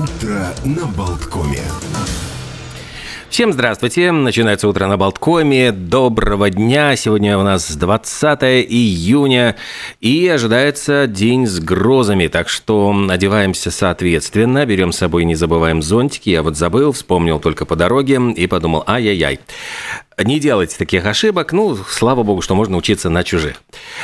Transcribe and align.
Утро 0.00 0.46
на 0.64 0.86
Болткоме. 0.86 1.60
Всем 3.28 3.52
здравствуйте. 3.52 4.10
Начинается 4.12 4.66
утро 4.66 4.86
на 4.86 4.96
Болткоме. 4.96 5.72
Доброго 5.72 6.48
дня. 6.48 6.96
Сегодня 6.96 7.36
у 7.36 7.42
нас 7.42 7.70
20 7.76 8.42
июня 8.66 9.56
и 10.00 10.26
ожидается 10.26 11.06
день 11.06 11.46
с 11.46 11.60
грозами. 11.60 12.28
Так 12.28 12.48
что 12.48 12.94
одеваемся 13.10 13.70
соответственно. 13.70 14.64
Берем 14.64 14.92
с 14.92 14.96
собой, 14.96 15.26
не 15.26 15.34
забываем 15.34 15.82
зонтики. 15.82 16.30
Я 16.30 16.42
вот 16.42 16.56
забыл, 16.56 16.92
вспомнил 16.92 17.38
только 17.38 17.66
по 17.66 17.76
дороге 17.76 18.18
и 18.34 18.46
подумал, 18.46 18.84
ай-яй-яй 18.86 19.38
не 20.18 20.38
делайте 20.38 20.76
таких 20.76 21.06
ошибок. 21.06 21.52
Ну, 21.52 21.76
слава 21.76 22.22
богу, 22.22 22.42
что 22.42 22.54
можно 22.54 22.76
учиться 22.76 23.08
на 23.10 23.24
чужих. 23.24 23.62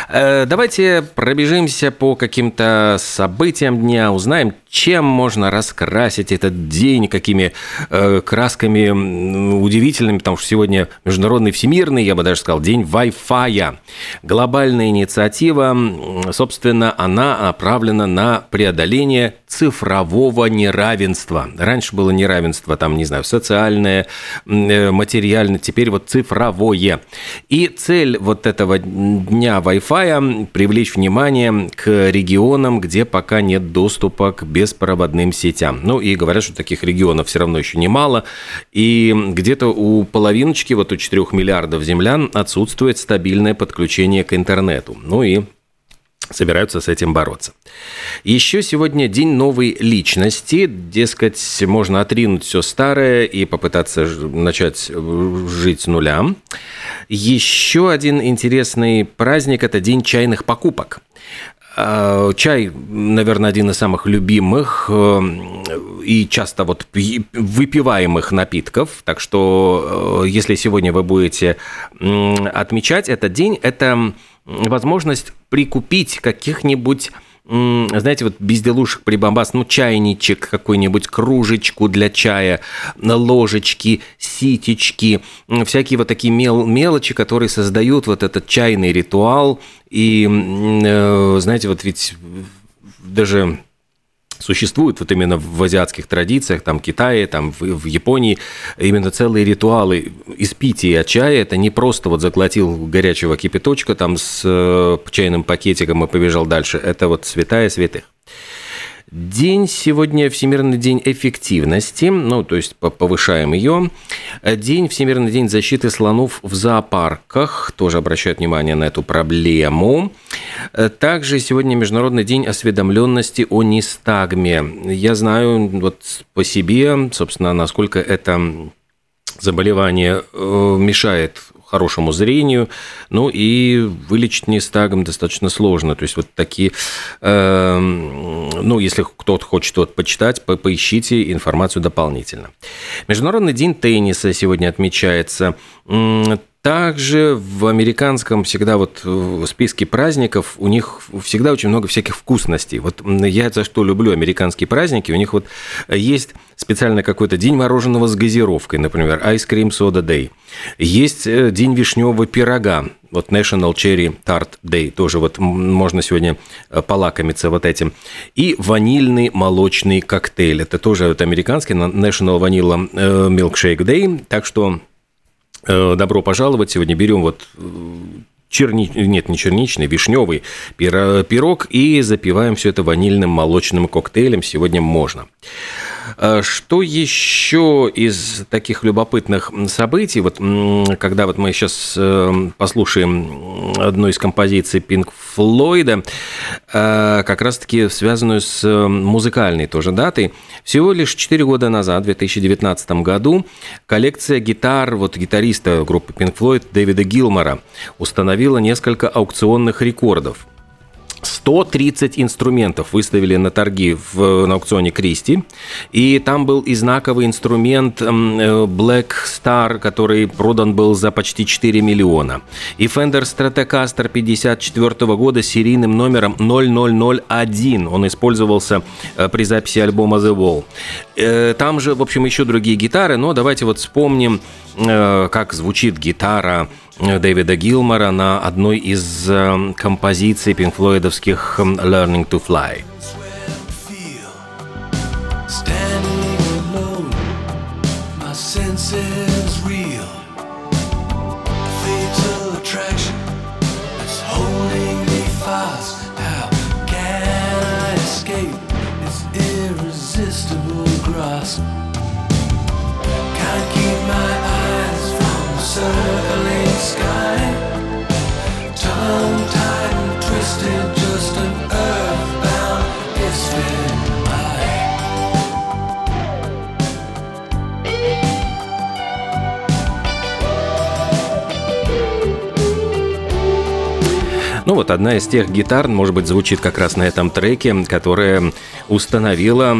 Э, 0.08 0.46
давайте 0.46 1.02
пробежимся 1.14 1.90
по 1.90 2.16
каким-то 2.16 2.96
событиям 2.98 3.80
дня, 3.80 4.12
узнаем, 4.12 4.54
чем 4.68 5.04
можно 5.04 5.50
раскрасить 5.50 6.32
этот 6.32 6.68
день, 6.68 7.08
какими 7.08 7.52
э, 7.90 8.20
красками 8.24 8.90
удивительными, 8.90 10.18
потому 10.18 10.36
что 10.36 10.46
сегодня 10.46 10.88
Международный 11.04 11.50
всемирный, 11.50 12.04
я 12.04 12.14
бы 12.14 12.22
даже 12.22 12.40
сказал, 12.40 12.60
день 12.60 12.82
Wi-Fi. 12.82 13.76
Глобальная 14.22 14.88
инициатива, 14.88 15.76
собственно, 16.32 16.94
она 16.96 17.38
направлена 17.42 18.06
на 18.06 18.44
преодоление 18.50 19.34
цифрового 19.46 20.46
неравенства. 20.46 21.48
Раньше 21.56 21.94
было 21.94 22.10
неравенство, 22.10 22.76
там, 22.76 22.96
не 22.96 23.04
знаю, 23.04 23.24
социальное, 23.24 24.06
э, 24.46 24.90
материальное, 24.90 25.58
теперь 25.58 25.90
вот 25.96 26.08
цифровое. 26.08 27.00
И 27.48 27.68
цель 27.68 28.18
вот 28.18 28.46
этого 28.46 28.78
дня 28.78 29.58
Wi-Fi– 29.64 30.46
привлечь 30.52 30.94
внимание 30.94 31.70
к 31.74 32.10
регионам, 32.10 32.80
где 32.80 33.04
пока 33.04 33.40
нет 33.40 33.72
доступа 33.72 34.32
к 34.32 34.42
беспроводным 34.44 35.32
сетям. 35.32 35.80
Ну 35.82 36.00
и 36.00 36.14
говорят, 36.14 36.42
что 36.42 36.54
таких 36.54 36.84
регионов 36.84 37.28
все 37.28 37.38
равно 37.38 37.58
еще 37.58 37.78
немало. 37.78 38.24
И 38.72 39.14
где-то 39.28 39.68
у 39.68 40.04
половиночки, 40.04 40.74
вот 40.74 40.92
у 40.92 40.96
4 40.96 41.26
миллиардов 41.32 41.82
землян 41.82 42.30
отсутствует 42.34 42.98
стабильное 42.98 43.54
подключение 43.54 44.22
к 44.22 44.34
интернету. 44.34 44.96
Ну 45.02 45.22
и 45.22 45.44
собираются 46.30 46.80
с 46.80 46.88
этим 46.88 47.12
бороться. 47.12 47.52
Еще 48.24 48.62
сегодня 48.62 49.08
день 49.08 49.32
новой 49.32 49.76
личности. 49.78 50.66
Дескать, 50.66 51.40
можно 51.62 52.00
отринуть 52.00 52.44
все 52.44 52.62
старое 52.62 53.24
и 53.24 53.44
попытаться 53.44 54.04
начать 54.06 54.90
жить 54.90 55.80
с 55.80 55.86
нуля. 55.86 56.24
Еще 57.08 57.90
один 57.90 58.20
интересный 58.22 59.04
праздник– 59.04 59.62
это 59.64 59.80
день 59.80 60.02
чайных 60.02 60.44
покупок. 60.44 61.00
А, 61.78 62.32
чай, 62.32 62.72
наверное, 62.88 63.50
один 63.50 63.68
из 63.68 63.76
самых 63.76 64.06
любимых 64.06 64.86
э, 64.88 65.20
и 66.02 66.26
часто 66.26 66.64
вот 66.64 66.86
выпиваемых 66.94 68.32
напитков. 68.32 69.02
Так 69.04 69.20
что, 69.20 70.22
э, 70.24 70.28
если 70.28 70.54
сегодня 70.54 70.90
вы 70.90 71.02
будете 71.02 71.58
отмечать 72.00 73.10
этот 73.10 73.34
день, 73.34 73.58
это 73.60 74.14
возможность 74.46 75.32
прикупить 75.50 76.20
каких-нибудь 76.20 77.10
знаете, 77.48 78.24
вот 78.24 78.34
безделушек 78.40 79.02
прибамбас, 79.02 79.54
ну, 79.54 79.64
чайничек 79.64 80.48
какой-нибудь, 80.48 81.06
кружечку 81.06 81.86
для 81.86 82.10
чая, 82.10 82.60
ложечки, 83.00 84.00
ситечки, 84.18 85.20
всякие 85.64 85.98
вот 85.98 86.08
такие 86.08 86.32
мел 86.32 86.66
мелочи, 86.66 87.14
которые 87.14 87.48
создают 87.48 88.08
вот 88.08 88.24
этот 88.24 88.48
чайный 88.48 88.92
ритуал. 88.92 89.60
И, 89.90 90.28
э, 90.28 91.36
знаете, 91.38 91.68
вот 91.68 91.84
ведь 91.84 92.16
даже 92.98 93.60
Существуют 94.38 95.00
вот 95.00 95.12
именно 95.12 95.36
в 95.38 95.62
азиатских 95.62 96.06
традициях, 96.06 96.62
там, 96.62 96.80
Китае, 96.80 97.26
там, 97.26 97.52
в, 97.52 97.60
в 97.60 97.84
Японии, 97.86 98.38
именно 98.78 99.10
целые 99.10 99.44
ритуалы 99.44 100.12
из 100.36 100.54
пития 100.54 101.04
чая. 101.04 101.42
Это 101.42 101.56
не 101.56 101.70
просто 101.70 102.08
вот 102.08 102.20
заглотил 102.20 102.86
горячего 102.86 103.36
кипяточка 103.36 103.94
там 103.94 104.16
с 104.16 104.42
э, 104.44 104.98
чайным 105.10 105.44
пакетиком 105.44 106.04
и 106.04 106.06
побежал 106.06 106.46
дальше. 106.46 106.78
Это 106.78 107.08
вот 107.08 107.26
святая 107.26 107.68
святых. 107.68 108.04
День 109.12 109.68
сегодня 109.68 110.28
Всемирный 110.28 110.78
день 110.78 111.00
эффективности, 111.04 112.06
ну, 112.06 112.42
то 112.42 112.56
есть 112.56 112.74
повышаем 112.74 113.52
ее. 113.52 113.92
День 114.42 114.88
Всемирный 114.88 115.30
день 115.30 115.48
защиты 115.48 115.90
слонов 115.90 116.40
в 116.42 116.52
зоопарках, 116.54 117.70
тоже 117.76 117.98
обращают 117.98 118.40
внимание 118.40 118.74
на 118.74 118.82
эту 118.82 119.04
проблему. 119.04 120.12
Также 120.98 121.38
сегодня 121.38 121.76
Международный 121.76 122.24
день 122.24 122.46
осведомленности 122.46 123.46
о 123.48 123.62
нестагме. 123.62 124.64
Я 124.86 125.14
знаю 125.14 125.68
вот 125.68 126.24
по 126.34 126.42
себе, 126.42 127.08
собственно, 127.12 127.52
насколько 127.52 128.00
это 128.00 128.40
заболевание 129.38 130.24
э, 130.32 130.76
мешает 130.80 131.42
хорошему 131.66 132.12
зрению, 132.12 132.68
ну 133.10 133.28
и 133.28 133.80
вылечить 133.80 134.46
нестагм 134.46 135.04
достаточно 135.04 135.48
сложно. 135.48 135.96
То 135.96 136.04
есть 136.04 136.16
вот 136.16 136.26
такие, 136.34 136.72
э, 137.20 137.78
ну, 138.62 138.78
если 138.78 139.04
кто-то 139.04 139.44
хочет 139.44 139.68
что-то 139.68 139.92
почитать, 139.92 140.44
по 140.44 140.56
поищите 140.56 141.32
информацию 141.32 141.82
дополнительно. 141.82 142.50
Международный 143.08 143.52
день 143.52 143.74
тенниса 143.74 144.32
сегодня 144.32 144.68
отмечается. 144.68 145.56
Также 146.66 147.36
в 147.36 147.68
американском 147.68 148.42
всегда 148.42 148.76
вот 148.76 149.04
в 149.04 149.46
списке 149.46 149.86
праздников 149.86 150.56
у 150.58 150.66
них 150.66 151.00
всегда 151.22 151.52
очень 151.52 151.68
много 151.68 151.86
всяких 151.86 152.16
вкусностей. 152.16 152.80
Вот 152.80 153.02
я 153.06 153.50
за 153.50 153.62
что 153.62 153.84
люблю 153.84 154.10
американские 154.10 154.66
праздники, 154.66 155.12
у 155.12 155.14
них 155.14 155.32
вот 155.32 155.46
есть 155.86 156.30
специально 156.56 157.04
какой-то 157.04 157.36
день 157.36 157.54
мороженого 157.54 158.08
с 158.08 158.16
газировкой, 158.16 158.80
например, 158.80 159.22
Ice 159.26 159.48
Cream 159.48 159.68
Soda 159.68 160.02
Day. 160.02 160.32
Есть 160.76 161.28
э, 161.28 161.52
день 161.52 161.72
вишневого 161.76 162.26
пирога, 162.26 162.86
вот 163.12 163.28
National 163.28 163.72
Cherry 163.72 164.16
Tart 164.24 164.54
Day, 164.64 164.90
тоже 164.90 165.20
вот 165.20 165.38
можно 165.38 166.02
сегодня 166.02 166.36
э, 166.70 166.82
полакомиться 166.82 167.48
вот 167.48 167.64
этим. 167.64 167.92
И 168.34 168.56
ванильный 168.58 169.30
молочный 169.32 170.00
коктейль, 170.00 170.62
это 170.62 170.78
тоже 170.78 171.06
вот 171.06 171.20
американский 171.20 171.74
National 171.74 172.40
Vanilla 172.40 172.90
э, 172.92 173.28
Milkshake 173.28 173.84
Day, 173.84 174.24
так 174.28 174.44
что 174.44 174.80
Э, 174.80 174.95
добро 175.66 176.22
пожаловать. 176.22 176.70
Сегодня 176.70 176.94
берем 176.94 177.22
вот 177.22 177.46
э, 177.56 177.60
черни... 178.48 178.90
нет, 178.94 179.28
не 179.28 179.36
черничный, 179.36 179.86
вишневый 179.86 180.42
пирог 180.76 181.66
и 181.70 182.00
запиваем 182.02 182.56
все 182.56 182.70
это 182.70 182.82
ванильным 182.82 183.30
молочным 183.30 183.88
коктейлем. 183.88 184.42
Сегодня 184.42 184.80
можно. 184.80 185.26
А 186.16 186.42
что 186.42 186.82
еще 186.82 187.90
из 187.92 188.44
таких 188.48 188.84
любопытных 188.84 189.50
событий? 189.68 190.20
Вот 190.20 190.36
когда 190.98 191.26
вот 191.26 191.38
мы 191.38 191.52
сейчас 191.52 191.94
э, 191.96 192.50
послушаем 192.56 193.72
одну 193.78 194.08
из 194.08 194.18
композиций 194.18 194.80
Пинк 194.80 195.12
Флойда, 195.34 196.02
э, 196.72 197.22
как 197.26 197.42
раз-таки 197.42 197.88
связанную 197.88 198.40
с 198.40 198.64
э, 198.64 198.86
музыкальной 198.86 199.66
тоже 199.66 199.92
датой. 199.92 200.32
Всего 200.64 200.92
лишь 200.92 201.14
4 201.14 201.44
года 201.44 201.68
назад, 201.68 202.02
в 202.02 202.06
2019 202.06 202.90
году, 203.02 203.46
коллекция 203.86 204.40
гитар 204.40 204.96
вот 204.96 205.16
гитариста 205.16 205.84
группы 205.84 206.12
Pink 206.12 206.34
Floyd 206.36 206.64
Дэвида 206.72 207.04
Гилмора 207.04 207.60
установила 207.98 208.58
несколько 208.58 209.08
аукционных 209.08 209.82
рекордов– 209.82 210.46
130 211.22 212.18
инструментов 212.18 212.92
выставили 212.92 213.36
на 213.36 213.50
торги 213.50 213.94
в, 213.94 214.46
на 214.46 214.54
аукционе 214.54 214.90
Кристи. 214.90 215.42
И 215.92 216.18
там 216.18 216.46
был 216.46 216.60
и 216.60 216.74
знаковый 216.74 217.26
инструмент 217.26 218.02
э, 218.02 218.06
Black 218.06 219.12
Star, 219.24 219.78
который 219.78 220.28
продан 220.28 220.74
был 220.74 220.94
за 220.94 221.10
почти 221.10 221.46
4 221.46 221.80
миллиона. 221.80 222.42
И 222.78 222.86
Fender 222.86 223.22
Stratocaster 223.22 224.08
54 224.08 225.16
года 225.16 225.42
с 225.42 225.46
серийным 225.46 225.96
номером 225.96 226.36
0001. 226.38 227.88
Он 227.88 228.06
использовался 228.06 228.82
э, 229.16 229.28
при 229.28 229.44
записи 229.44 229.78
альбома 229.78 230.18
The 230.18 230.34
Wall. 230.34 230.64
Э, 231.16 231.54
там 231.56 231.80
же, 231.80 231.94
в 231.94 232.02
общем, 232.02 232.24
еще 232.24 232.44
другие 232.44 232.76
гитары, 232.76 233.16
но 233.16 233.32
давайте 233.32 233.64
вот 233.64 233.78
вспомним, 233.78 234.40
как 234.76 235.54
звучит 235.54 235.96
гитара 235.96 236.68
Дэвида 236.98 237.56
Гилмора 237.56 238.10
на 238.10 238.40
одной 238.40 238.78
из 238.78 239.28
э, 239.28 239.74
композиций 239.76 240.54
пинкфлойдовских 240.54 241.56
«Learning 241.58 242.26
to 242.26 242.42
Fly». 242.42 242.82
Can't 263.36 263.74
keep 263.74 263.98
my 264.08 264.32
eyes 264.42 265.12
from 265.12 265.58
circling 265.60 266.45
sky. 266.45 266.45
Ну 284.66 284.74
вот 284.74 284.90
одна 284.90 285.16
из 285.16 285.28
тех 285.28 285.48
гитар, 285.48 285.86
может 285.86 286.12
быть, 286.12 286.26
звучит 286.26 286.58
как 286.58 286.76
раз 286.78 286.96
на 286.96 287.04
этом 287.04 287.30
треке, 287.30 287.84
которая 287.84 288.52
установила 288.88 289.76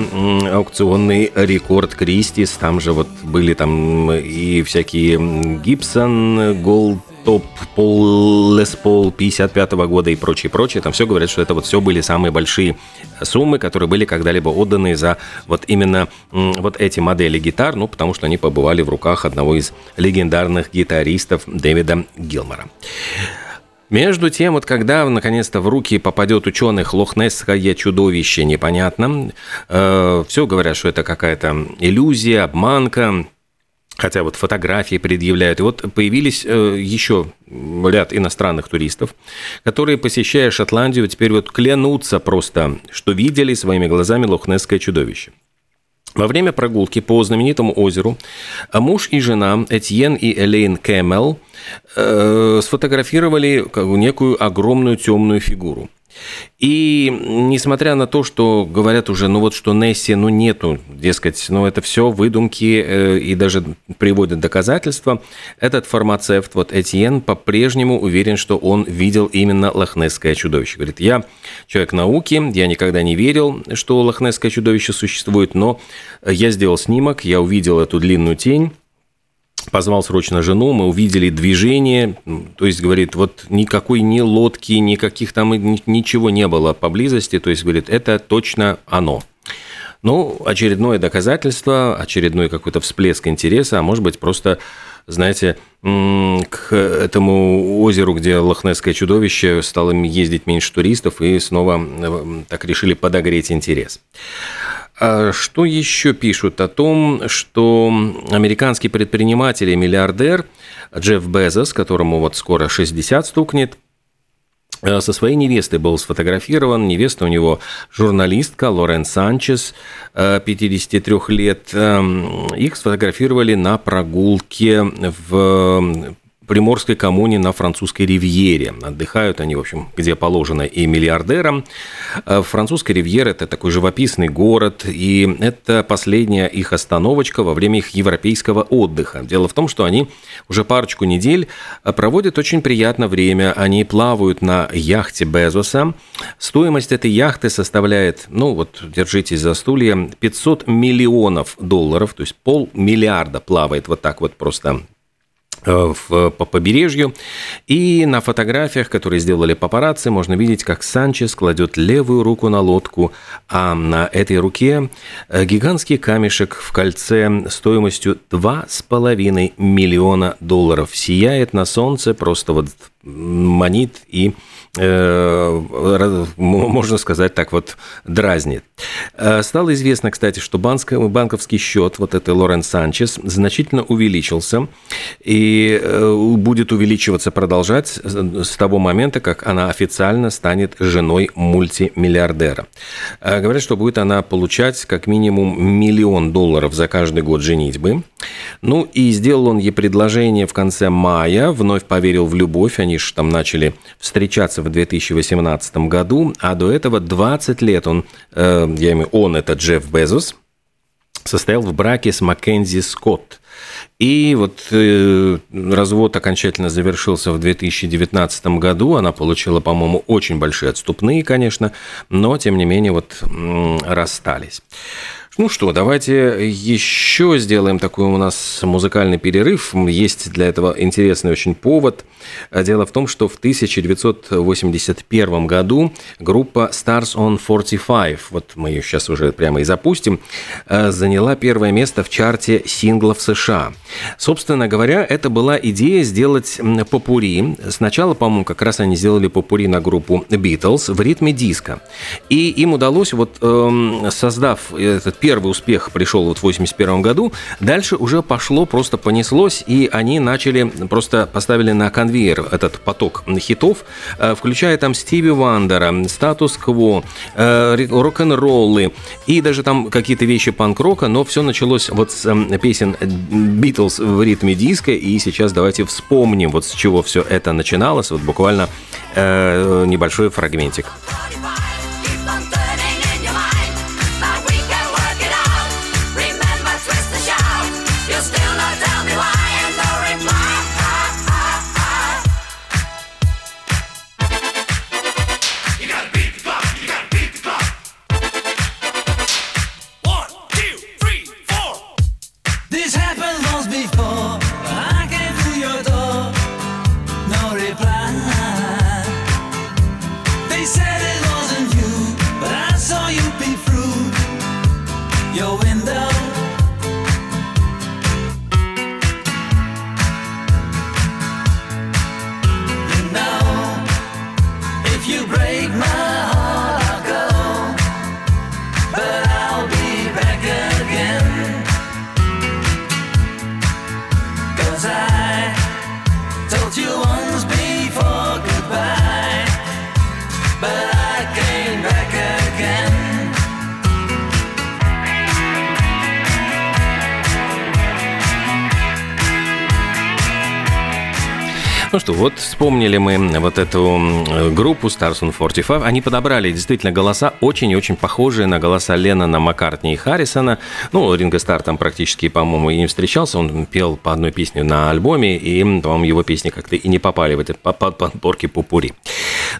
аукционный 0.52 1.32
рекорд 1.34 1.96
Кристис. 1.96 2.52
Там 2.52 2.78
же 2.78 2.92
вот 2.92 3.08
были 3.24 3.54
там 3.54 4.12
и 4.12 4.62
всякие 4.62 5.58
Гибсон, 5.58 6.62
Gold 6.62 7.00
топ 7.24 7.44
Пол 7.74 8.56
Лес 8.56 8.76
Пол 8.76 9.10
55 9.10 9.72
-го 9.72 9.88
года 9.88 10.10
и 10.10 10.14
прочее, 10.14 10.50
прочее. 10.50 10.80
Там 10.80 10.92
все 10.92 11.04
говорят, 11.04 11.30
что 11.30 11.42
это 11.42 11.54
вот 11.54 11.66
все 11.66 11.80
были 11.80 12.00
самые 12.00 12.30
большие 12.30 12.76
суммы, 13.22 13.58
которые 13.58 13.88
были 13.88 14.04
когда-либо 14.04 14.50
отданы 14.50 14.94
за 14.94 15.16
вот 15.48 15.64
именно 15.66 16.06
вот 16.30 16.76
эти 16.80 17.00
модели 17.00 17.40
гитар, 17.40 17.74
ну, 17.74 17.88
потому 17.88 18.14
что 18.14 18.26
они 18.26 18.36
побывали 18.36 18.82
в 18.82 18.88
руках 18.88 19.24
одного 19.24 19.56
из 19.56 19.72
легендарных 19.96 20.72
гитаристов 20.72 21.42
Дэвида 21.48 22.04
Гилмора. 22.16 22.66
Между 23.88 24.30
тем, 24.30 24.54
вот 24.54 24.66
когда 24.66 25.08
наконец-то 25.08 25.60
в 25.60 25.68
руки 25.68 25.98
попадет 25.98 26.46
ученых 26.46 26.92
лохнесское 26.92 27.74
чудовище, 27.74 28.44
непонятно. 28.44 29.32
Э, 29.68 30.24
все 30.26 30.46
говорят, 30.46 30.76
что 30.76 30.88
это 30.88 31.04
какая-то 31.04 31.66
иллюзия, 31.78 32.42
обманка. 32.42 33.26
Хотя 33.96 34.22
вот 34.24 34.36
фотографии 34.36 34.98
предъявляют. 34.98 35.60
И 35.60 35.62
вот 35.62 35.84
появились 35.94 36.44
э, 36.44 36.76
еще 36.78 37.32
ряд 37.46 38.12
иностранных 38.12 38.68
туристов, 38.68 39.14
которые, 39.62 39.96
посещая 39.96 40.50
Шотландию, 40.50 41.06
теперь 41.06 41.32
вот 41.32 41.50
клянутся 41.50 42.18
просто, 42.18 42.78
что 42.90 43.12
видели 43.12 43.54
своими 43.54 43.86
глазами 43.86 44.26
лохнесское 44.26 44.78
чудовище. 44.78 45.32
Во 46.16 46.26
время 46.26 46.52
прогулки 46.52 47.00
по 47.00 47.22
знаменитому 47.22 47.72
озеру 47.76 48.16
муж 48.72 49.08
и 49.10 49.20
жена 49.20 49.66
Этьен 49.68 50.14
и 50.14 50.32
Элейн 50.32 50.78
Кэмел 50.78 51.38
э, 51.94 52.60
сфотографировали 52.62 53.64
некую 53.76 54.42
огромную 54.42 54.96
темную 54.96 55.40
фигуру. 55.40 55.90
И 56.58 57.10
несмотря 57.10 57.94
на 57.94 58.06
то, 58.06 58.22
что 58.22 58.64
говорят 58.64 59.10
уже, 59.10 59.28
ну 59.28 59.40
вот 59.40 59.54
что 59.54 59.74
Несси, 59.74 60.14
ну 60.14 60.28
нету, 60.28 60.78
дескать, 60.88 61.44
ну 61.48 61.66
это 61.66 61.80
все 61.82 62.10
выдумки 62.10 62.82
э, 62.86 63.18
и 63.18 63.34
даже 63.34 63.64
приводят 63.98 64.40
доказательства, 64.40 65.22
этот 65.60 65.86
фармацевт, 65.86 66.54
вот 66.54 66.72
Этьен, 66.72 67.20
по-прежнему 67.20 68.00
уверен, 68.00 68.36
что 68.36 68.56
он 68.56 68.84
видел 68.84 69.26
именно 69.26 69.70
лохнесское 69.70 70.34
чудовище. 70.34 70.76
Говорит, 70.76 71.00
я 71.00 71.24
человек 71.66 71.92
науки, 71.92 72.42
я 72.54 72.66
никогда 72.66 73.02
не 73.02 73.14
верил, 73.14 73.62
что 73.74 74.00
лохнесское 74.00 74.50
чудовище 74.50 74.92
существует, 74.92 75.54
но 75.54 75.80
я 76.24 76.50
сделал 76.50 76.78
снимок, 76.78 77.24
я 77.24 77.40
увидел 77.40 77.80
эту 77.80 78.00
длинную 78.00 78.36
тень, 78.36 78.72
позвал 79.70 80.02
срочно 80.02 80.42
жену, 80.42 80.72
мы 80.72 80.86
увидели 80.86 81.30
движение, 81.30 82.16
то 82.56 82.66
есть, 82.66 82.80
говорит, 82.80 83.14
вот 83.14 83.46
никакой 83.48 84.00
ни 84.00 84.20
лодки, 84.20 84.72
никаких 84.72 85.32
там 85.32 85.52
ничего 85.86 86.30
не 86.30 86.48
было 86.48 86.72
поблизости, 86.72 87.38
то 87.38 87.50
есть, 87.50 87.62
говорит, 87.62 87.88
это 87.88 88.18
точно 88.18 88.78
оно. 88.86 89.22
Ну, 90.02 90.40
очередное 90.44 90.98
доказательство, 90.98 91.96
очередной 91.96 92.48
какой-то 92.48 92.80
всплеск 92.80 93.26
интереса, 93.26 93.78
а 93.78 93.82
может 93.82 94.04
быть, 94.04 94.18
просто, 94.18 94.58
знаете, 95.06 95.56
к 95.82 96.72
этому 96.72 97.80
озеру, 97.82 98.14
где 98.14 98.36
лохнесское 98.36 98.94
чудовище, 98.94 99.62
стало 99.62 99.90
ездить 99.92 100.46
меньше 100.46 100.72
туристов, 100.72 101.20
и 101.20 101.38
снова 101.40 101.80
э, 101.80 102.42
так 102.48 102.64
решили 102.64 102.94
подогреть 102.94 103.50
интерес. 103.50 104.00
А 104.98 105.32
что 105.32 105.64
еще 105.64 106.14
пишут 106.14 106.60
о 106.60 106.68
том, 106.68 107.28
что 107.28 107.88
американский 108.30 108.88
предприниматель 108.88 109.68
и 109.68 109.76
миллиардер 109.76 110.46
Джефф 110.96 111.26
Безос, 111.28 111.74
которому 111.74 112.18
вот 112.18 112.34
скоро 112.34 112.68
60 112.68 113.26
стукнет, 113.26 113.76
э, 114.80 115.00
со 115.00 115.12
своей 115.12 115.36
невестой 115.36 115.78
был 115.78 115.98
сфотографирован. 115.98 116.88
Невеста 116.88 117.26
у 117.26 117.28
него 117.28 117.60
журналистка 117.92 118.70
Лорен 118.70 119.04
Санчес, 119.04 119.74
53 120.14 121.14
э, 121.14 121.20
лет. 121.28 121.68
Эм, 121.74 122.46
их 122.54 122.76
сфотографировали 122.76 123.54
на 123.54 123.76
прогулке 123.76 124.82
в 124.82 126.16
Приморской 126.46 126.94
коммуне 126.94 127.38
на 127.38 127.52
французской 127.52 128.06
ривьере. 128.06 128.74
Отдыхают 128.82 129.40
они, 129.40 129.56
в 129.56 129.60
общем, 129.60 129.88
где 129.96 130.14
положено 130.14 130.62
и 130.62 130.86
миллиардерам. 130.86 131.64
Э, 132.24 132.42
французская 132.42 132.92
ривьера– 132.92 133.28
это 133.30 133.46
такой 133.46 133.70
живописный 133.70 134.28
город, 134.28 134.84
и 134.86 135.36
это 135.40 135.82
последняя 135.82 136.46
их 136.46 136.72
остановочка 136.72 137.42
во 137.42 137.54
время 137.54 137.78
их 137.78 137.90
европейского 137.90 138.62
отдыха. 138.62 139.24
Дело 139.24 139.48
в 139.48 139.54
том, 139.54 139.68
что 139.68 139.84
они 139.84 140.08
уже 140.48 140.64
парочку 140.64 141.04
недель 141.04 141.48
э, 141.84 141.92
проводят 141.92 142.38
очень 142.38 142.62
приятное 142.62 143.08
время. 143.08 143.52
Они 143.52 143.84
плавают 143.84 144.42
на 144.42 144.68
яхте 144.72 145.24
Безоса. 145.24 145.94
Стоимость 146.38 146.92
этой 146.92 147.10
яхты 147.10 147.50
составляет, 147.50 148.26
ну 148.28 148.54
вот, 148.54 148.82
держитесь 148.82 149.40
за 149.40 149.54
стулья, 149.54 150.10
500 150.20 150.66
миллионов 150.66 151.56
долларов, 151.60 152.14
то 152.14 152.22
есть 152.22 152.34
полмиллиарда 152.36 153.40
плавает 153.40 153.88
вот 153.88 154.00
так 154.00 154.20
вот 154.20 154.34
просто 154.34 154.82
в, 155.66 156.30
по 156.30 156.44
побережью. 156.44 157.14
И 157.66 158.06
на 158.06 158.20
фотографиях, 158.20 158.88
которые 158.88 159.20
сделали 159.20 159.54
папарацци, 159.54 160.10
можно 160.10 160.34
видеть, 160.34 160.64
как 160.64 160.82
Санчес 160.82 161.34
кладет 161.34 161.76
левую 161.76 162.22
руку 162.22 162.48
на 162.48 162.60
лодку, 162.60 163.12
а 163.48 163.74
на 163.74 164.08
этой 164.12 164.38
руке 164.38 164.90
э, 165.28 165.44
гигантский 165.44 165.98
камешек 165.98 166.54
в 166.54 166.72
кольце 166.72 167.44
стоимостью 167.48 168.18
2,5 168.30 169.52
миллиона 169.56 170.36
долларов. 170.40 170.90
Сияет 170.94 171.52
на 171.52 171.64
солнце, 171.64 172.14
просто 172.14 172.52
вот 172.52 172.66
манит 173.02 174.02
и 174.08 174.32
Э, 174.32 174.55
можно 176.36 176.98
сказать 176.98 177.34
так 177.34 177.52
вот, 177.52 177.76
дразнит. 178.04 178.64
Э, 179.14 179.42
стало 179.42 179.72
известно, 179.74 180.10
кстати, 180.10 180.40
что 180.40 180.58
банковский 180.58 181.58
счет 181.58 181.98
вот 181.98 182.14
этой 182.14 182.34
Лорен 182.34 182.62
Санчес 182.62 183.18
значительно 183.22 183.82
увеличился 183.84 184.68
и 185.24 185.80
э, 185.82 186.34
будет 186.36 186.72
увеличиваться, 186.72 187.30
продолжать 187.30 187.88
с 188.04 188.56
того 188.56 188.78
момента, 188.78 189.20
как 189.20 189.46
она 189.46 189.70
официально 189.70 190.30
станет 190.30 190.74
женой 190.78 191.30
мультимиллиардера. 191.34 192.66
Говорят, 193.20 193.62
что 193.62 193.76
будет 193.76 193.98
она 193.98 194.22
получать 194.22 194.84
как 194.84 195.06
минимум 195.06 195.62
миллион 195.62 196.32
долларов 196.32 196.74
за 196.74 196.88
каждый 196.88 197.22
год 197.22 197.40
женитьбы. 197.40 198.02
Ну 198.62 198.88
и 198.92 199.10
сделал 199.10 199.48
он 199.48 199.58
ей 199.58 199.72
предложение 199.72 200.46
в 200.46 200.52
конце 200.52 200.88
мая, 200.88 201.50
вновь 201.50 201.84
поверил 201.84 202.26
в 202.26 202.34
любовь, 202.34 202.78
они 202.78 202.98
же 202.98 203.12
там 203.12 203.28
начали 203.28 203.74
встречаться 203.98 204.62
в 204.62 204.68
2018 204.68 205.76
году, 205.88 206.32
а 206.40 206.54
до 206.54 206.72
этого 206.72 207.00
20 207.00 207.62
лет 207.62 207.86
он, 207.86 208.04
э, 208.32 208.74
я 208.78 208.92
имею 208.92 209.08
он, 209.12 209.36
это 209.36 209.52
Джефф 209.52 209.90
Безос, 209.90 210.34
состоял 211.24 211.60
в 211.60 211.72
браке 211.74 212.12
с 212.12 212.20
Маккензи 212.20 212.80
Скотт. 212.80 213.40
И 213.98 214.34
вот 214.36 214.68
э, 214.70 215.38
развод 215.52 216.16
окончательно 216.16 216.68
завершился 216.68 217.32
в 217.32 217.38
2019 217.38 218.46
году. 218.58 218.94
Она 218.94 219.12
получила, 219.12 219.60
по-моему, 219.60 220.04
очень 220.06 220.38
большие 220.38 220.70
отступные, 220.70 221.24
конечно, 221.24 221.72
но, 222.10 222.36
тем 222.36 222.58
не 222.58 222.64
менее, 222.64 222.92
вот 222.92 223.16
э, 223.22 223.78
расстались. 223.84 224.62
Ну 225.38 225.48
что, 225.50 225.72
давайте 225.72 226.48
еще 226.48 227.38
сделаем 227.38 227.78
такой 227.78 228.06
у 228.06 228.16
нас 228.16 228.60
музыкальный 228.62 229.18
перерыв. 229.18 229.74
Есть 229.74 230.32
для 230.32 230.46
этого 230.46 230.74
интересный 230.78 231.30
очень 231.30 231.54
повод. 231.54 232.06
Дело 232.50 232.86
в 232.86 232.90
том, 232.90 233.06
что 233.06 233.28
в 233.28 233.36
1981 233.36 235.46
году 235.46 235.92
группа 236.18 236.70
Stars 236.72 237.16
on 237.16 237.38
45, 237.38 238.18
вот 238.30 238.52
мы 238.54 238.70
ее 238.70 238.80
сейчас 238.80 239.10
уже 239.10 239.30
прямо 239.32 239.60
и 239.60 239.64
запустим, 239.64 240.20
э, 240.68 240.90
заняла 240.90 241.36
первое 241.36 241.70
место 241.70 242.02
в 242.02 242.08
чарте 242.08 242.62
синглов 242.64 243.20
США. 243.20 243.74
Собственно 244.16 244.68
говоря, 244.68 245.06
это 245.06 245.28
была 245.28 245.58
идея 245.58 246.02
сделать 246.02 246.58
попури. 246.88 247.58
Сначала, 247.68 248.14
по-моему, 248.14 248.46
как 248.46 248.62
раз 248.62 248.80
они 248.80 248.96
сделали 248.96 249.26
попури 249.26 249.66
на 249.66 249.82
группу 249.82 250.24
Beatles 250.30 250.90
в 250.90 250.98
ритме 251.02 251.32
диска. 251.32 251.82
И 252.30 252.48
им 252.48 252.72
удалось, 252.72 253.12
вот 253.12 253.36
эм, 253.42 254.10
создав 254.10 254.72
этот 254.72 255.25
первый 255.26 255.50
успех 255.50 255.90
пришел 255.90 256.24
вот 256.24 256.38
в 256.38 256.44
81 256.44 257.02
году, 257.02 257.32
дальше 257.58 257.96
уже 257.96 258.22
пошло, 258.22 258.64
просто 258.64 258.96
понеслось, 258.96 259.64
и 259.66 259.90
они 259.92 260.20
начали, 260.20 260.62
просто 260.88 261.26
поставили 261.26 261.72
на 261.72 261.90
конвейер 261.90 262.46
этот 262.52 262.78
поток 262.78 263.24
хитов, 263.40 263.78
э, 264.18 264.36
включая 264.38 264.76
там 264.76 264.94
Стиви 264.94 265.30
Вандера, 265.30 265.92
Статус-Кво, 266.06 267.02
э, 267.34 267.86
рок-н-роллы, 267.90 268.92
и 269.26 269.40
даже 269.40 269.64
там 269.64 269.90
какие-то 269.90 270.24
вещи 270.26 270.52
панк-рока, 270.52 271.08
но 271.08 271.24
все 271.24 271.42
началось 271.42 271.90
вот 271.90 272.12
с 272.12 272.24
эм, 272.26 272.56
песен 272.60 272.94
Битлз 273.00 273.98
в 273.98 274.22
ритме 274.22 274.54
диска, 274.54 274.92
и 274.92 275.18
сейчас 275.18 275.52
давайте 275.52 275.84
вспомним, 275.84 276.50
вот 276.50 276.64
с 276.64 276.70
чего 276.70 277.02
все 277.02 277.22
это 277.22 277.52
начиналось, 277.52 278.12
вот 278.12 278.20
буквально 278.20 278.68
э, 279.16 279.86
небольшой 279.88 280.30
фрагментик. 280.30 280.86
Yo, 315.36 315.65
Ну 351.92 352.00
что, 352.00 352.12
вот 352.12 352.36
вспомнили 352.36 352.98
мы 352.98 353.16
вот 353.38 353.58
эту 353.58 354.24
группу 354.52 354.88
Stars 354.88 355.20
on 355.22 355.32
45. 355.32 355.82
Они 355.82 356.02
подобрали 356.02 356.50
действительно 356.50 356.92
голоса 356.92 357.32
очень 357.40 357.70
и 357.70 357.76
очень 357.76 357.96
похожие 357.96 358.46
на 358.46 358.58
голоса 358.58 358.96
Леннона, 358.96 359.38
Маккартни 359.38 359.94
и 359.94 359.96
Харрисона. 359.96 360.58
Ну, 360.92 361.14
Ринго 361.14 361.38
Стар 361.38 361.62
там 361.62 361.78
практически, 361.78 362.28
по-моему, 362.28 362.70
и 362.70 362.76
не 362.76 362.86
встречался. 362.86 363.38
Он 363.38 363.66
пел 363.66 363.96
по 363.96 364.12
одной 364.12 364.32
песне 364.32 364.64
на 364.64 364.90
альбоме, 364.90 365.36
и, 365.36 365.62
по-моему, 365.80 366.04
его 366.04 366.22
песни 366.24 366.50
как-то 366.50 366.74
и 366.76 366.88
не 366.88 366.98
попали 366.98 367.34
в 367.34 367.40
эти 367.40 367.52
подборки 367.52 368.46
пупури. 368.46 368.92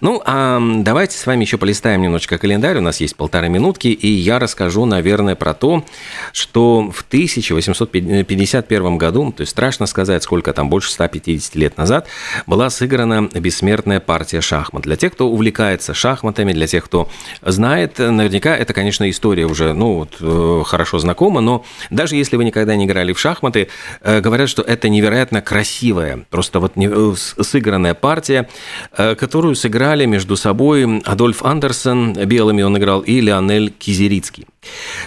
Ну, 0.01 0.23
а 0.25 0.61
давайте 0.61 1.17
с 1.17 1.27
вами 1.27 1.45
еще 1.45 1.59
полистаем 1.59 2.03
немножечко 2.03 2.39
календарь. 2.39 2.79
У 2.79 2.81
нас 2.81 3.01
есть 3.01 3.17
полторы 3.17 3.49
минутки, 3.49 3.89
и 3.89 4.09
я 4.09 4.39
расскажу, 4.39 4.85
наверное, 4.85 5.35
про 5.35 5.55
то, 5.55 5.85
что 6.33 6.91
в 6.91 7.03
1851 7.03 8.99
году, 8.99 9.33
то 9.33 9.41
есть 9.43 9.53
страшно 9.53 9.87
сказать, 9.87 10.23
сколько 10.23 10.53
там, 10.53 10.69
больше 10.69 10.91
150 10.93 11.55
лет 11.55 11.79
назад, 11.79 12.07
была 12.47 12.69
сыграна 12.71 13.29
бессмертная 13.33 14.01
партия 14.01 14.41
шахмат. 14.41 14.83
Для 14.83 14.97
тех, 14.97 15.13
кто 15.13 15.29
увлекается 15.29 15.95
шахматами, 15.95 16.53
для 16.53 16.67
тех, 16.67 16.85
кто 16.85 17.09
знает, 17.43 17.99
наверняка 17.99 18.57
это, 18.57 18.75
конечно, 18.75 19.09
история 19.09 19.47
уже, 19.47 19.73
ну, 19.73 19.95
вот, 19.95 20.17
э, 20.21 20.63
хорошо 20.67 20.99
знакома, 20.99 21.41
но 21.41 21.65
даже 21.91 22.17
если 22.17 22.37
вы 22.37 22.45
никогда 22.45 22.77
не 22.77 22.85
играли 22.85 23.13
в 23.13 23.19
шахматы, 23.19 23.69
э, 24.03 24.21
говорят, 24.21 24.49
что 24.49 24.63
это 24.63 24.89
невероятно 24.89 25.41
красивая, 25.41 26.27
просто 26.31 26.61
вот 26.61 26.73
э, 26.77 27.15
сыгранная 27.41 27.95
партия, 27.95 28.49
которую 28.95 29.55
сыграли 29.55 29.86
между 30.07 30.37
собой 30.37 31.01
Адольф 31.05 31.43
Андерсон, 31.45 32.15
белыми 32.15 32.63
он 32.63 32.77
играл, 32.77 33.01
и 33.01 33.21
Леонель 33.21 33.71
Кизерицкий. 33.71 34.47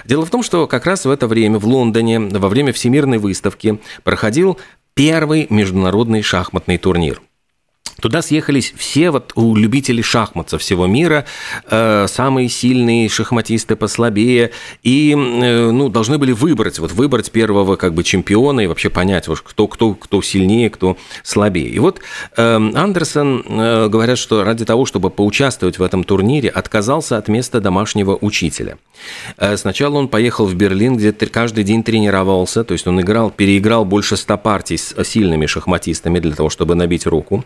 Дело 0.06 0.26
в 0.26 0.30
том, 0.30 0.44
что 0.44 0.68
как 0.68 0.86
раз 0.86 1.06
в 1.06 1.10
это 1.10 1.28
время 1.28 1.60
в 1.60 1.66
Лондоне, 1.66 2.20
во 2.20 2.48
время 2.48 2.72
Всемирной 2.72 3.18
выставки, 3.18 3.80
проходил 4.04 4.58
первый 4.94 5.48
международный 5.50 6.22
шахматный 6.22 6.78
турнир. 6.78 7.22
Туда 8.00 8.22
съехались 8.22 8.74
все 8.76 9.12
вот 9.12 9.34
любители 9.36 10.02
шахмат 10.02 10.50
со 10.50 10.58
всего 10.58 10.88
мира, 10.88 11.26
э, 11.70 12.06
самые 12.08 12.50
сильные 12.50 13.10
шахматисты 13.10 13.76
послабее, 13.76 14.52
и 14.84 15.12
э, 15.12 15.72
ну, 15.72 15.90
должны 15.90 16.18
были 16.18 16.32
выбрать, 16.32 16.80
вот 16.80 16.92
выбрать 16.92 17.32
первого 17.32 17.76
как 17.76 17.94
бы 17.94 18.04
чемпиона 18.04 18.62
и 18.62 18.68
вообще 18.68 18.90
понять, 18.90 19.28
вот, 19.28 19.42
кто, 19.42 19.68
кто, 19.68 19.94
кто 19.94 20.22
сильнее, 20.22 20.70
кто 20.70 20.98
слабее. 21.24 21.70
И 21.70 21.80
вот 21.80 22.00
э, 22.38 22.56
Андерсон, 22.56 23.44
э, 23.48 23.88
говорят, 23.88 24.18
что 24.18 24.44
ради 24.44 24.66
того, 24.66 24.86
чтобы 24.86 25.10
поучаствовать 25.10 25.80
в 25.80 25.84
этом 25.84 26.04
турнире, 26.04 26.50
отказался 26.50 27.18
от 27.18 27.28
места 27.28 27.60
домашнего 27.62 28.18
учителя. 28.20 28.78
Э, 29.38 29.58
сначала 29.58 29.98
он 29.98 30.08
поехал 30.08 30.46
в 30.46 30.56
Берлин, 30.56 30.98
где 30.98 31.12
каждый 31.12 31.64
день 31.64 31.84
тренировался, 31.84 32.64
то 32.64 32.74
есть 32.74 32.88
он 32.88 33.00
играл, 33.02 33.30
переиграл 33.32 33.86
больше 33.86 34.18
ста 34.18 34.38
партий 34.38 34.78
с 34.78 35.04
сильными 35.04 35.46
шахматистами 35.46 36.20
для 36.20 36.34
того, 36.34 36.50
чтобы 36.50 36.76
набить 36.76 37.06
руку. 37.06 37.44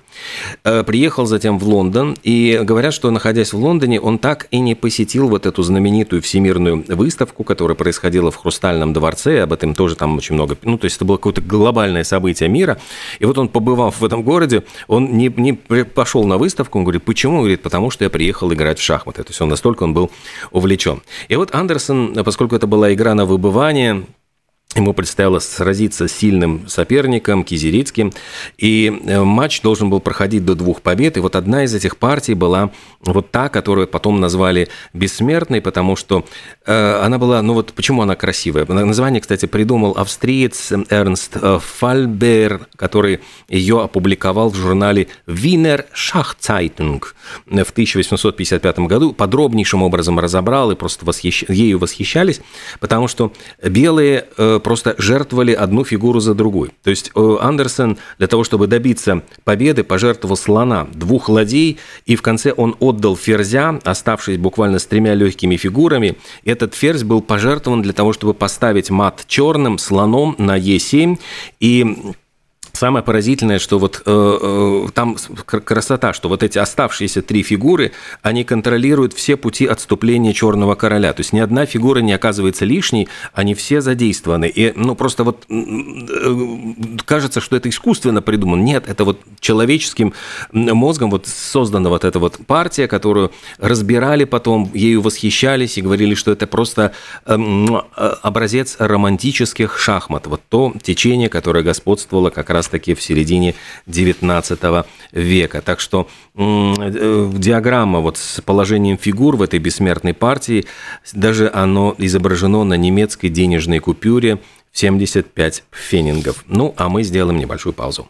Э, 0.63 0.83
приехал 0.83 1.25
затем 1.25 1.59
в 1.59 1.67
Лондон, 1.67 2.17
и 2.23 2.59
говорят, 2.63 2.93
что 2.93 3.11
находясь 3.11 3.53
в 3.53 3.57
Лондоне, 3.57 3.99
он 3.99 4.17
так 4.17 4.47
и 4.51 4.59
не 4.59 4.75
посетил 4.75 5.27
вот 5.29 5.45
эту 5.45 5.63
знаменитую 5.63 6.21
всемирную 6.21 6.83
выставку, 6.87 7.43
которая 7.43 7.75
происходила 7.75 8.31
в 8.31 8.37
Хрустальном 8.37 8.93
дворце, 8.93 9.41
об 9.41 9.53
этом 9.53 9.75
тоже 9.75 9.95
там 9.95 10.17
очень 10.17 10.35
много, 10.35 10.57
ну, 10.63 10.77
то 10.77 10.85
есть 10.85 10.97
это 10.97 11.05
было 11.05 11.17
какое-то 11.17 11.41
глобальное 11.41 12.03
событие 12.03 12.49
мира, 12.49 12.79
и 13.19 13.25
вот 13.25 13.37
он, 13.37 13.49
побывав 13.49 13.99
в 13.99 14.05
этом 14.05 14.23
городе, 14.23 14.63
он 14.87 15.17
не, 15.17 15.33
не 15.35 15.53
пошел 15.53 16.23
на 16.25 16.37
выставку, 16.37 16.77
он 16.77 16.85
говорит, 16.85 17.03
почему? 17.03 17.35
Он 17.35 17.39
говорит, 17.41 17.61
потому 17.61 17.89
что 17.89 18.03
я 18.03 18.09
приехал 18.09 18.51
играть 18.53 18.79
в 18.79 18.83
шахматы, 18.83 19.23
то 19.23 19.29
есть 19.29 19.41
он 19.41 19.49
настолько 19.49 19.83
он 19.83 19.93
был 19.93 20.11
увлечен. 20.51 21.01
И 21.27 21.35
вот 21.35 21.53
Андерсон, 21.53 22.13
поскольку 22.23 22.55
это 22.55 22.67
была 22.67 22.93
игра 22.93 23.13
на 23.15 23.25
выбывание, 23.25 24.03
Ему 24.75 24.93
предстояло 24.93 25.37
сразиться 25.39 26.07
с 26.07 26.11
сильным 26.11 26.67
соперником, 26.67 27.43
Кизерицким, 27.43 28.11
и 28.57 29.01
э, 29.05 29.21
матч 29.21 29.61
должен 29.61 29.89
был 29.89 29.99
проходить 29.99 30.45
до 30.45 30.55
двух 30.55 30.81
побед, 30.81 31.17
и 31.17 31.19
вот 31.19 31.35
одна 31.35 31.63
из 31.63 31.75
этих 31.75 31.97
партий 31.97 32.33
была 32.33 32.71
вот 33.01 33.29
та, 33.29 33.49
которую 33.49 33.87
потом 33.87 34.19
назвали 34.19 34.69
«бессмертной», 34.93 35.61
потому 35.61 35.95
что 35.95 36.25
э, 36.65 37.01
она 37.03 37.19
была, 37.19 37.41
ну 37.43 37.53
вот 37.53 37.73
почему 37.73 38.01
она 38.01 38.15
красивая? 38.15 38.65
Название, 38.65 39.21
кстати, 39.21 39.45
придумал 39.45 39.91
австриец 39.91 40.71
Эрнст 40.89 41.37
э, 41.39 41.59
Фальбер, 41.61 42.67
который 42.75 43.19
ее 43.49 43.81
опубликовал 43.81 44.49
в 44.49 44.55
журнале 44.55 45.07
«Wiener 45.27 45.85
Schachzeitung» 45.93 47.03
в 47.45 47.71
1855 47.71 48.79
году, 48.79 49.13
подробнейшим 49.13 49.83
образом 49.83 50.19
разобрал 50.19 50.71
и 50.71 50.75
просто 50.75 51.05
восхищ... 51.05 51.43
ею 51.47 51.77
восхищались, 51.77 52.41
потому 52.79 53.07
что 53.07 53.33
белые 53.61 54.25
просто 54.63 54.95
жертвовали 54.97 55.53
одну 55.53 55.83
фигуру 55.83 56.19
за 56.19 56.33
другой. 56.33 56.71
То 56.83 56.89
есть 56.89 57.11
э, 57.15 57.37
Андерсон 57.41 57.97
для 58.17 58.27
того, 58.27 58.43
чтобы 58.43 58.67
добиться 58.67 59.21
победы, 59.43 59.83
пожертвовал 59.83 60.37
слона, 60.37 60.87
двух 60.93 61.29
ладей, 61.29 61.77
и 62.05 62.15
в 62.15 62.21
конце 62.21 62.53
он 62.55 62.75
отдал 62.79 63.15
ферзя, 63.15 63.79
оставшись 63.83 64.37
буквально 64.37 64.79
с 64.79 64.85
тремя 64.85 65.13
легкими 65.13 65.57
фигурами. 65.57 66.17
Этот 66.45 66.73
ферзь 66.73 67.03
был 67.03 67.21
пожертвован 67.21 67.81
для 67.81 67.93
того, 67.93 68.13
чтобы 68.13 68.33
поставить 68.33 68.89
мат 68.89 69.25
черным 69.27 69.77
слоном 69.77 70.35
на 70.37 70.57
Е7, 70.57 71.19
и 71.59 72.13
Самое 72.83 73.01
поразительное, 73.01 73.59
что 73.59 73.79
вот 73.79 74.01
э, 74.05 74.11
э, 74.41 74.87
там 74.93 75.15
красота, 75.45 76.11
что 76.11 76.27
вот 76.27 76.43
эти 76.43 76.57
оставшиеся 76.57 77.21
три 77.21 77.41
фигуры, 77.41 77.93
они 78.21 78.43
контролируют 78.43 79.13
все 79.13 79.37
пути 79.37 79.65
отступления 79.65 80.33
черного 80.33 80.75
короля. 80.75 81.13
То 81.13 81.21
есть 81.21 81.31
ни 81.31 81.39
одна 81.39 81.65
фигура 81.65 81.99
не 81.99 82.11
оказывается 82.11 82.65
лишней, 82.65 83.07
они 83.33 83.53
все 83.53 83.79
задействованы. 83.79 84.49
И 84.53 84.73
ну 84.75 84.95
просто 84.95 85.23
вот 85.23 85.45
э, 85.49 86.35
кажется, 87.05 87.39
что 87.39 87.55
это 87.55 87.69
искусственно 87.69 88.21
придумано. 88.21 88.61
Нет, 88.61 88.89
это 88.89 89.05
вот 89.05 89.21
человеческим 89.39 90.13
мозгом 90.51 91.09
вот 91.09 91.25
создана 91.25 91.87
вот 91.87 92.03
эта 92.03 92.19
вот 92.19 92.37
партия, 92.45 92.89
которую 92.89 93.31
разбирали 93.59 94.25
потом, 94.25 94.69
ею 94.73 95.01
восхищались 95.01 95.77
и 95.77 95.81
говорили, 95.81 96.15
что 96.15 96.33
это 96.33 96.47
просто 96.47 96.91
э, 97.25 97.37
образец 97.95 98.75
романтических 98.77 99.79
шахмат. 99.79 100.27
Вот 100.27 100.41
то 100.49 100.73
течение, 100.83 101.29
которое 101.29 101.63
господствовало 101.63 102.29
как 102.29 102.49
раз 102.49 102.72
раз-таки 102.73 102.93
в 102.93 103.01
середине 103.01 103.53
19 103.87 104.85
века. 105.11 105.61
Так 105.61 105.79
что 105.79 106.07
э, 106.35 107.31
диаграмма 107.33 107.99
вот 107.99 108.17
с 108.17 108.41
положением 108.41 108.97
фигур 108.97 109.35
в 109.35 109.41
этой 109.41 109.59
бессмертной 109.59 110.13
партии, 110.13 110.65
даже 111.13 111.51
оно 111.53 111.95
изображено 111.97 112.63
на 112.63 112.75
немецкой 112.75 113.29
денежной 113.29 113.79
купюре 113.79 114.39
в 114.71 114.79
75 114.79 115.63
фенингов. 115.71 116.43
Ну, 116.47 116.73
а 116.77 116.89
мы 116.89 117.03
сделаем 117.03 117.37
небольшую 117.37 117.73
паузу. 117.73 118.07